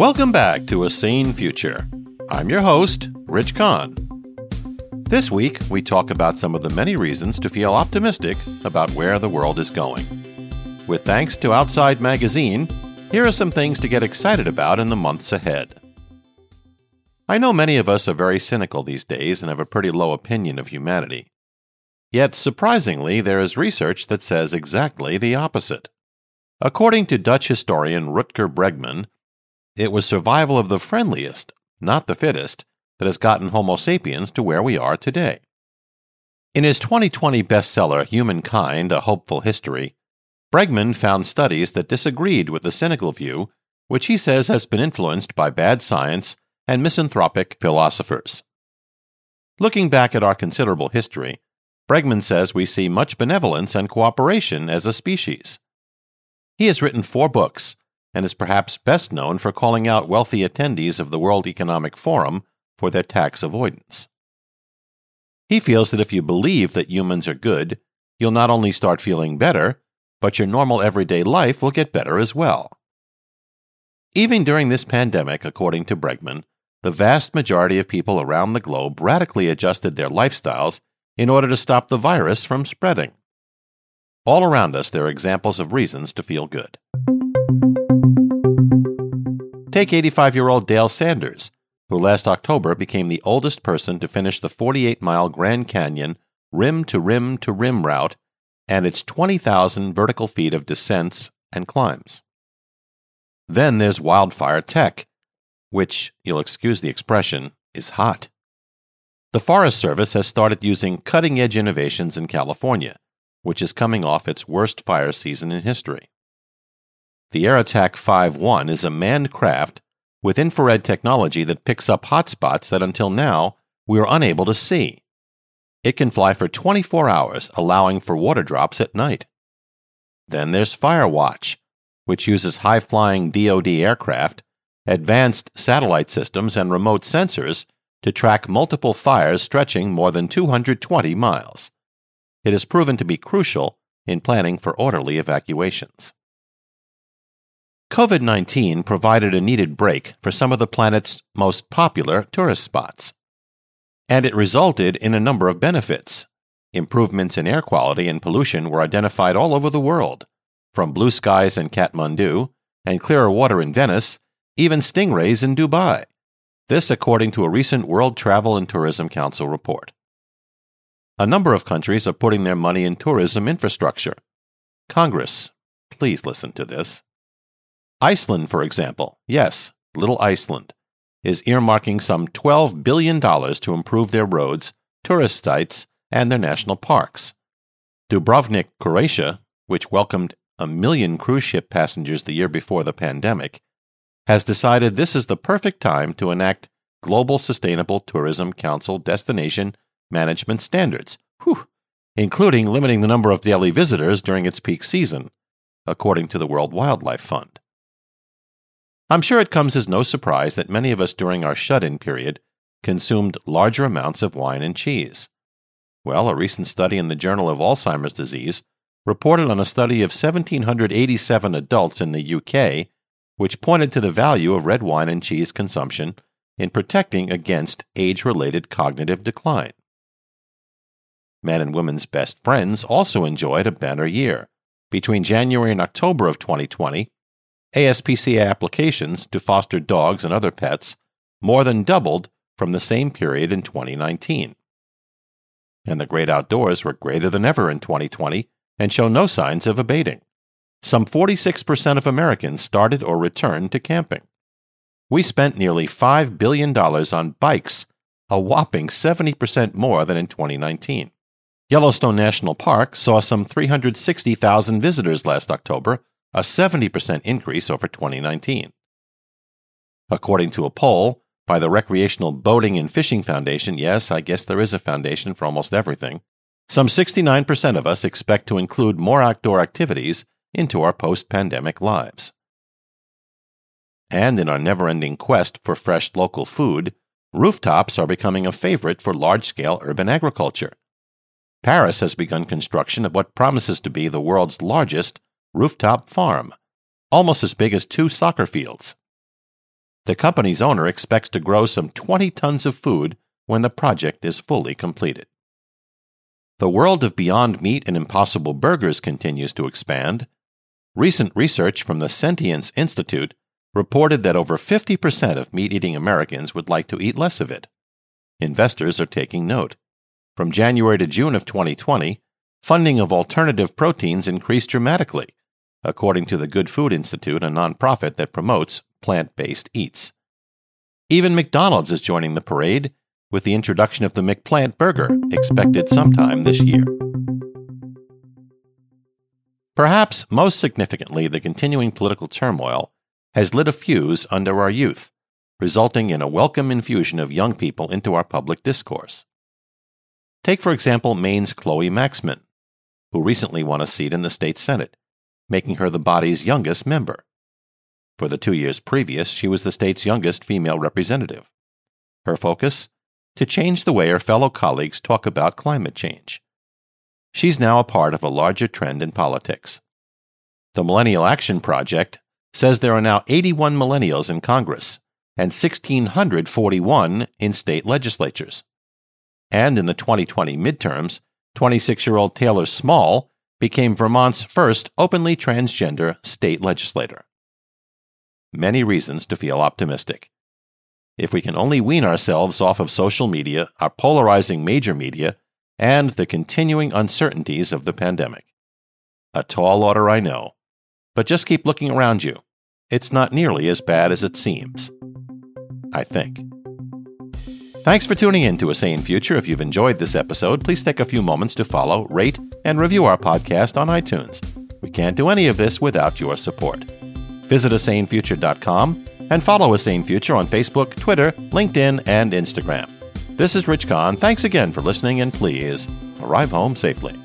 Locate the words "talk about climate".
365.00-365.94